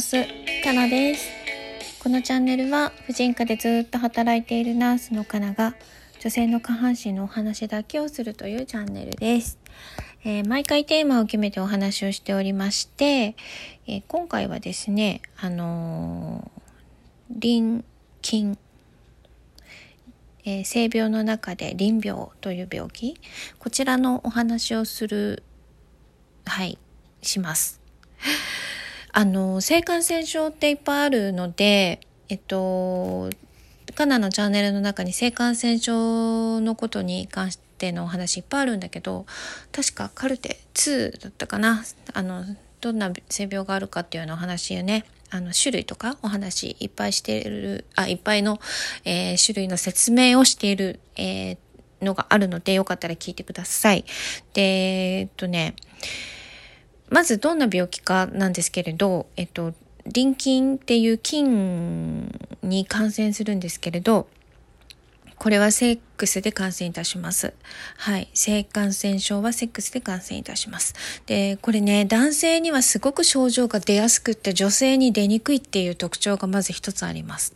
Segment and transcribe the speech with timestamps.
[0.00, 1.28] ースかなです。
[2.02, 5.74] このチャンネルは婦人科でずっと働いているナースのかなが
[6.20, 9.58] 女性の下半身のお話だけをするというチャンネルです、
[10.24, 13.36] えー、毎回テーマを決めてお話をしておりまして、
[13.86, 17.84] えー、今回はですねあのー、臨
[18.22, 18.56] 筋
[20.46, 23.20] えー、性病の中で臨病という病気
[23.58, 25.42] こちらのお話をする
[26.46, 26.78] はい
[27.20, 27.78] します。
[29.20, 33.28] あの、性感染症っていっぱいあるので、えっと、
[33.94, 39.26] カナのチャンネルの中に性感染症のことに関してのお話いっぱいあるんだけど、
[39.72, 41.84] 確かカルテ2だったかな。
[42.14, 42.46] あの、
[42.80, 48.58] どんな性病があるかっていうようなお話をね、あの、種類とかお話いっぱいしている、あ、いっぱいの、
[49.04, 51.58] えー、種類の説明をしている、えー、
[52.00, 54.06] のがあるので、よかったら聞いてください。
[54.54, 55.74] で、えっとね、
[57.10, 59.74] まずどんな病気かなんですけれど、えっと、
[60.06, 64.28] 臨筋っていう筋に感染するんですけれど、
[65.40, 67.54] これはセックスで感染いたします。
[67.96, 68.28] はい。
[68.34, 70.94] 性感染症はセックスで感染いたします。
[71.24, 77.54] で、これね、男性にはすごく症状が出やすくって女性に出にくいっていう特徴がまず一つあります。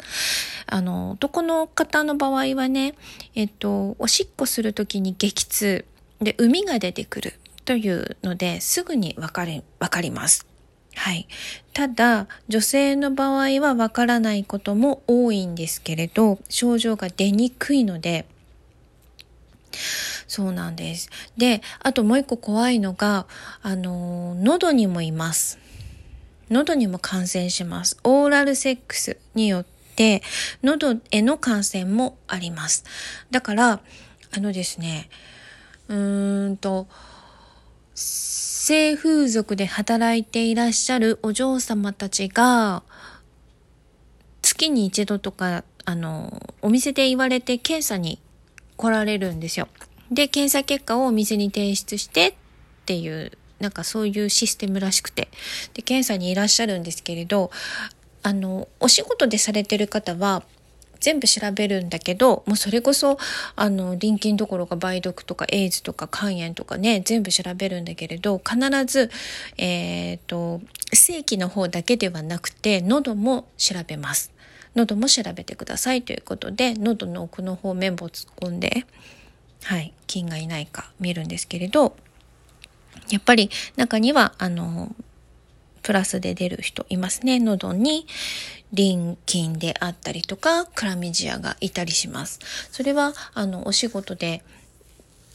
[0.66, 2.94] あの、男の方の場合はね、
[3.34, 5.84] えっと、おしっこするときに激痛
[6.20, 7.34] で、海が出てくる。
[7.64, 10.46] というのですぐにわかり、わかります。
[10.96, 11.26] はい。
[11.72, 18.26] ただ、女性の場合はわからないことも多いんですけれど、症状が出にくいので、
[20.28, 21.10] そうなんです。
[21.36, 23.26] で、あともう一個怖いのが、
[23.62, 25.58] あの、喉にもいます。
[26.50, 27.98] 喉にも感染します。
[28.04, 29.64] オーラルセックスによっ
[29.96, 30.22] て、
[30.62, 32.84] 喉への感染もあります。
[33.30, 33.80] だから、
[34.36, 35.08] あのですね、
[35.88, 36.86] うーんと、
[37.94, 42.82] 性風俗で働いていらっしゃるお嬢様たちが、
[44.42, 48.18] 月に一度とか、あの、お店で言われて検査に
[48.76, 49.68] 来られるんですよ。
[50.10, 52.34] で、検査結果をお店に提出してっ
[52.86, 55.28] ていう、なんかそういうシステムらしくて。
[55.74, 57.50] で、検査にいらっしゃるんですけれど、
[58.22, 60.42] あの、お仕事でされてる方は、
[61.04, 63.18] 全部調べるんだけど、もうそれこそ、
[63.56, 69.10] あの、臨筋どころか梅毒とかエイズとか肝炎とかね、全部調べるんだけれど、必ず、
[69.58, 70.62] えっ、ー、と、
[70.94, 74.32] 正規の方だけではなくて、喉も調べます。
[74.74, 78.86] 喉も調べてくださいということで、喉の奥の方綿棒突っ込んで、
[79.64, 81.96] はい、菌がいないか見るんですけれど、
[83.10, 84.96] やっぱり中には、あの、
[85.84, 87.38] プラスで出る人いますね。
[87.38, 88.06] 喉に
[88.74, 92.40] 臨筋であったりとか、クラミジアがいたりします。
[92.70, 94.42] それは、あの、お仕事で、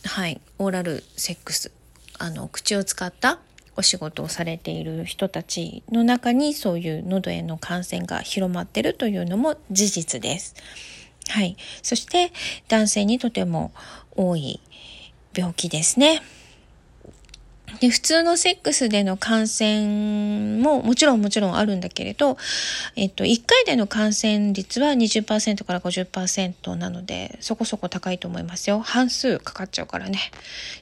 [0.03, 1.71] はい、オーラルセックス、
[2.19, 3.39] あの、口を使った
[3.77, 10.55] お仕事をされている人たちの中にそういう喉への感染が広まってるというのも事実です。
[11.29, 11.55] はい。
[11.81, 12.33] そして
[12.67, 13.71] 男性にとても
[14.11, 14.59] 多い
[15.33, 16.21] 病気ですね。
[17.79, 22.37] で、普通のセックスでの感染ももちろんもちろんあるんだけれど、
[22.95, 28.79] えっと、1回での感染率は20%から50%なので、そこそこ高いと思いますよ。
[28.79, 30.19] 半数かかっちゃうからね。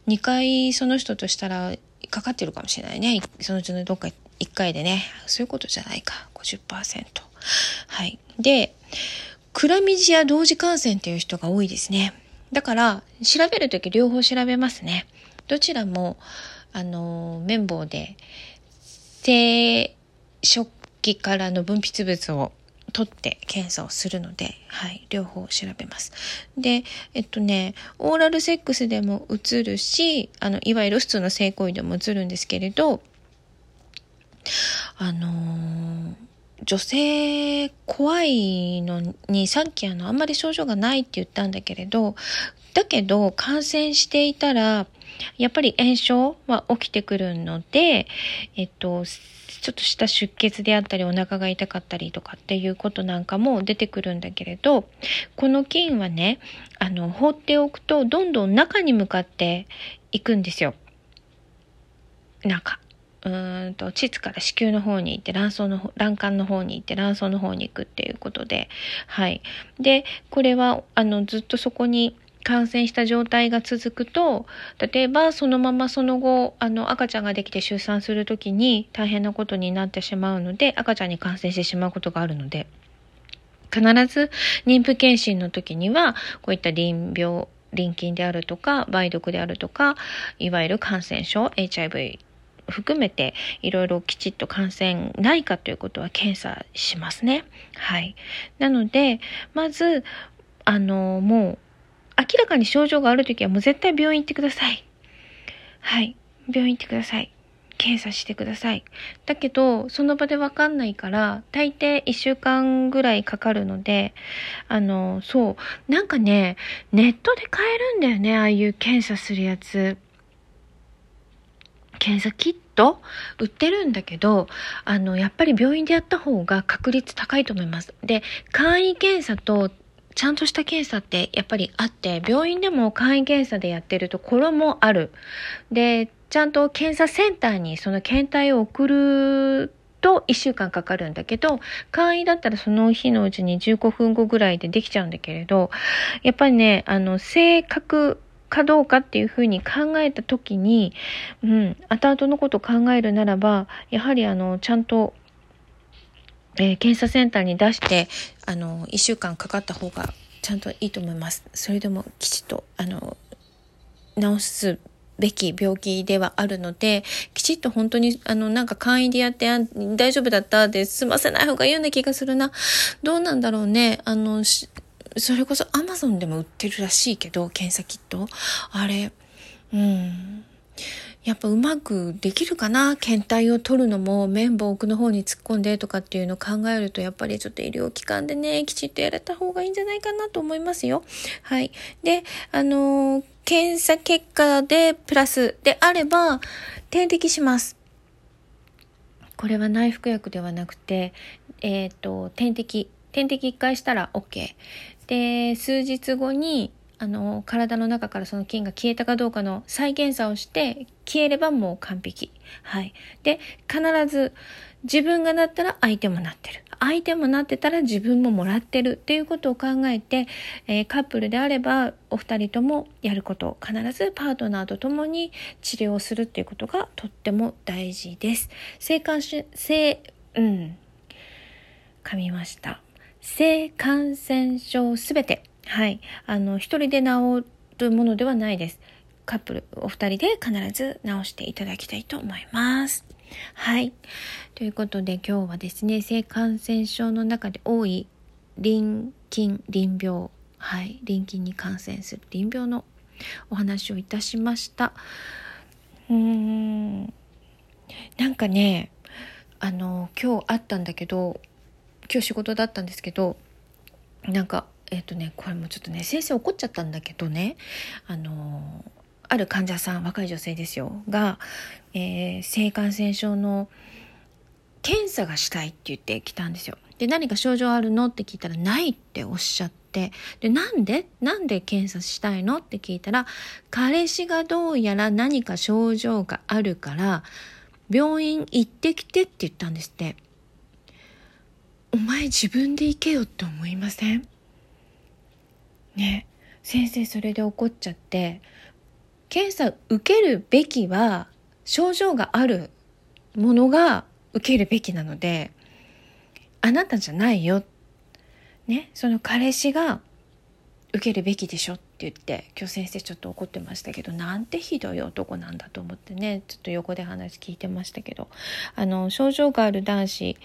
[0.08, 1.74] 2回その人としたら
[2.10, 3.22] かかってるかもしれないね。
[3.42, 4.10] そのうちのどっか
[4.40, 5.04] 1回でね。
[5.26, 6.30] そういうことじゃないか。
[6.36, 7.06] 50%。
[7.88, 8.20] はい。
[8.40, 8.74] で、
[9.54, 12.14] クラミジア同時感染っていう人が多いですね。
[12.52, 15.08] だから、調べるとき両方調べますね。
[15.48, 16.18] どちらも、
[16.74, 18.18] あの、綿棒で、
[19.24, 19.96] 低
[20.44, 20.70] 食
[21.02, 22.52] 器からの分泌物を
[22.94, 26.12] 取って検査をするので、はい、両方調べます。
[26.58, 26.84] で、
[27.14, 33.02] えっとね、オーラルセックスでも映るし、あの、いわゆる普通の性行為でも映るんですけれど、
[34.98, 36.14] あのー、
[36.64, 42.16] 女性怖いのに、さっきあの、あんまり症状がないって言ったんだけれど、
[42.78, 44.86] だけど感染していたら、
[45.40, 48.06] やっぱり炎症は起きてくるので、
[48.56, 54.88] えっと、ちょっとした出血であったりお腹が痛かったりとかっていうことなんかも出てくるんだけれど、
[55.36, 56.40] この菌はね、
[56.78, 59.66] あの、放っておくとどんどん中に向かって
[60.12, 60.76] いくんですよ。
[62.44, 62.80] なんか。
[63.26, 63.30] う
[63.72, 68.70] んと、膣から子宮の方に行って、卵巣の、卵管の方に行って、卵巣の方に行くっていうことで、
[69.08, 69.42] はい。
[69.80, 72.16] で、これは、あの、ずっとそこに
[72.48, 74.46] 感染した状態が続くと、
[74.80, 82.66] 例えばそのままその後、あの赤ちゃんができて出産する時に大変なことになってしまうので、赤ちゃんに感染してしまうことがあるので、
[83.70, 84.32] 必ず
[84.66, 89.98] 妊婦検診の時には、こういった臨病、臨筋であるとか、梅毒であるとか、
[90.40, 92.18] いわゆる感染症、HIV
[92.70, 97.44] 含めていろいろきちっと感染ないかということは検査しますね。
[97.76, 98.16] はい。
[98.58, 99.20] なので、
[99.54, 100.06] まず、
[100.64, 101.67] あの、もう、
[102.18, 104.84] 明らかに症状があるときはもう絶対病院行ってください。
[105.80, 106.16] はい。
[106.48, 107.32] 病院行ってください。
[107.78, 108.84] 検査してください。
[109.28, 114.16] だけど、その場でわかんないから、大抵1週間ぐらいかかるので、
[114.68, 116.58] あの、そう、なんかね、
[116.92, 119.98] ネットで買えるんだよね、ああいう検査するやつ。
[122.00, 123.02] 検査キット？
[123.40, 124.48] 売ってるんだけど、
[124.86, 127.94] あの、やっぱり病院でやった方が確率高いと思います。
[128.04, 129.72] で、簡易検査と
[130.18, 135.12] ちゃんとした検査ってやっぱりあって、病院でも簡易検査でやってるところもある。
[135.72, 141.60] で、ちゃんと検査センターにその検体を送ると1週間かかるんだけど、
[141.92, 145.70] 簡易だったらその日のうちに15分後ぐらいでできちゃうんだけれど、
[146.24, 150.94] やっぱりね、あの、正確かどうかっていうふうに考えた時に、
[151.44, 155.14] うん、後々のことを考えるならば、やはりあの、ちゃんと、
[156.60, 158.08] えー、検査センターに出して、
[158.46, 161.44] あの、1週間かかった方がちゃんといいと思います。
[161.54, 163.18] それでもきちっと、あの、
[164.20, 164.80] 治す
[165.20, 169.48] べき病気ではあるので、きちっと本当に、あの、なんか簡易でやって、
[169.96, 172.52] 大丈夫だったで済ませない方がいいような気がするな。
[173.04, 174.00] どうなんだろうね。
[174.06, 178.28] あの、それこそアマゾンでも売ってるらしいけど、検査キット。
[178.72, 179.12] あれ、
[179.74, 180.44] うん。
[181.24, 182.96] やっぱうまくできるかな？
[182.96, 191.04] 検体を取るのも綿棒奥の方に突っ込んでとかっていうのを考えるとやっぱりちょっと医療機関でねきちっとやれた方がいいんじゃないかなと思いますよ。
[191.44, 191.72] はい。
[192.04, 196.40] で、あのー、検査結果でプラスであれば
[196.90, 197.78] 点滴します。
[199.38, 201.14] これは内服薬ではなくて、
[201.62, 202.90] えっ、ー、と、点滴。
[203.12, 204.56] 点滴1回したら OK。
[205.06, 212.32] で、数日後にあの、体の中からその菌が消えたかどうかの再検査をして、消えればもう完璧。
[212.64, 212.94] はい。
[213.24, 213.40] で、
[213.72, 214.34] 必ず
[214.84, 216.64] 自分がなったら相手もなってる。
[216.80, 220.28] 相手もなってたら自分ももらってるっていうことを考えて、
[220.68, 228.50] えー、カップルであればお二人ともやることを、必ずパートナーと共に治療するっていうことがとっても大事です。
[228.80, 230.02] 性感染、性、
[230.36, 230.78] うん、
[232.04, 232.82] 噛みました。
[233.22, 236.00] 性感染症すべてはい。
[236.26, 237.46] あの、一人で治
[237.78, 238.80] るものではないです。
[239.26, 243.06] カップル、お二人で必ず治していただきたいと思います。
[243.54, 243.92] はい。
[244.56, 248.08] ということで今日はですね、性感染症の中で多い
[248.58, 252.86] 臨筋臨病、はい、臨筋に感染する臨病の
[253.50, 254.94] お話をいたしました。
[256.10, 257.14] うーん。
[258.18, 258.92] なんかね、
[259.60, 261.42] あの、今日あったんだけど、
[262.10, 263.36] 今日仕事だったんですけど、
[264.24, 267.58] なんかえっ、ー、とねこれもちょっとね先生怒っちゃったんだけどね
[268.08, 268.86] あの
[269.30, 271.40] ある患者さん若い女性ですよが、
[271.94, 273.68] えー、性感染症の
[274.82, 276.78] 検査がしたいって言ってきたんですよ。
[276.98, 281.08] で何か症状あるのって聞いたらないっておっしゃってでなんで？
[281.20, 283.28] なんで検査したいのって聞いたら
[283.70, 287.24] 彼氏がどうやら何か症状があるから
[287.90, 290.16] 病院行ってきてって言ったんですって。
[291.92, 294.28] お前自分で行けよって思いません？
[295.98, 296.26] ね。
[296.64, 298.42] 先生それで怒っちゃって
[299.30, 301.28] 検査受けるべきは
[301.66, 302.70] 症状がある
[303.36, 305.52] ものが受けるべきなので
[306.62, 307.64] あなたじゃないよ。
[308.68, 308.90] ね。
[308.94, 310.02] その彼氏が
[310.94, 316.44] 受けるべきでしょって言って今日先生ちょっと怒ってましたけどなんてひどい男なんだと思ってね。
[316.48, 318.28] ちょっと横で話聞いてましたけど
[318.76, 320.38] あの症状がある男子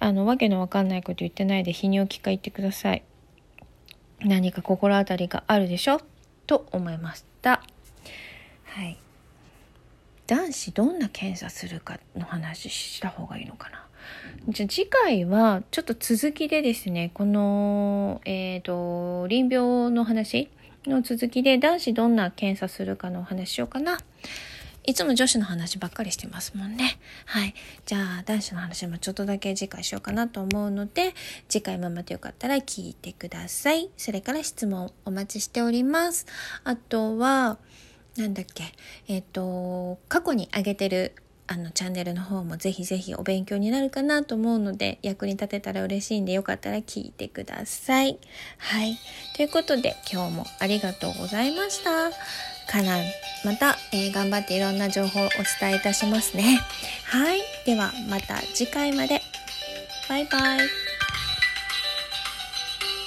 [0.00, 3.02] あのわけのわかんないこと言ってないで泌尿器科行ってください。
[4.24, 6.00] 何か心当たりがあるでしょ？
[6.46, 7.62] と思いました。
[8.64, 8.98] はい。
[10.26, 13.86] 男子どんな検査するかの話した方がいいのかな？
[14.48, 20.50] じゃ次回はちょっと続きでですね、この、えっ、ー、と、臨病の話
[20.86, 23.98] の続きで男子どんな検査するかのお話しようかな。
[24.84, 26.98] いつも女子の話ばっかりしてますもんね。
[27.26, 27.54] はい。
[27.86, 31.14] じゃあ、男子の話もちょっとだけ次回しようかなと思うので、
[31.48, 33.90] 次回もまたよかったら聞いてください。
[33.96, 36.26] それから質問お待ちしております。
[36.64, 37.58] あとは、
[38.16, 38.64] なんだっけ、
[39.08, 41.12] えっ、ー、と、過去にあげてる
[41.52, 48.18] あのチャンネルの方もぜひぜひお勉強になるかなと思うので役に立てたら嬉しいんでよかったら聞いてください。
[48.56, 48.96] はい。
[49.36, 52.10] ということで今日もありがとうございました。
[52.70, 52.96] かな
[53.44, 55.28] また、えー、頑張っていろんな情報をお
[55.60, 56.58] 伝えいたしますね。
[57.04, 57.40] はい。
[57.66, 59.20] ではまた次回まで。
[60.08, 60.91] バイバイ。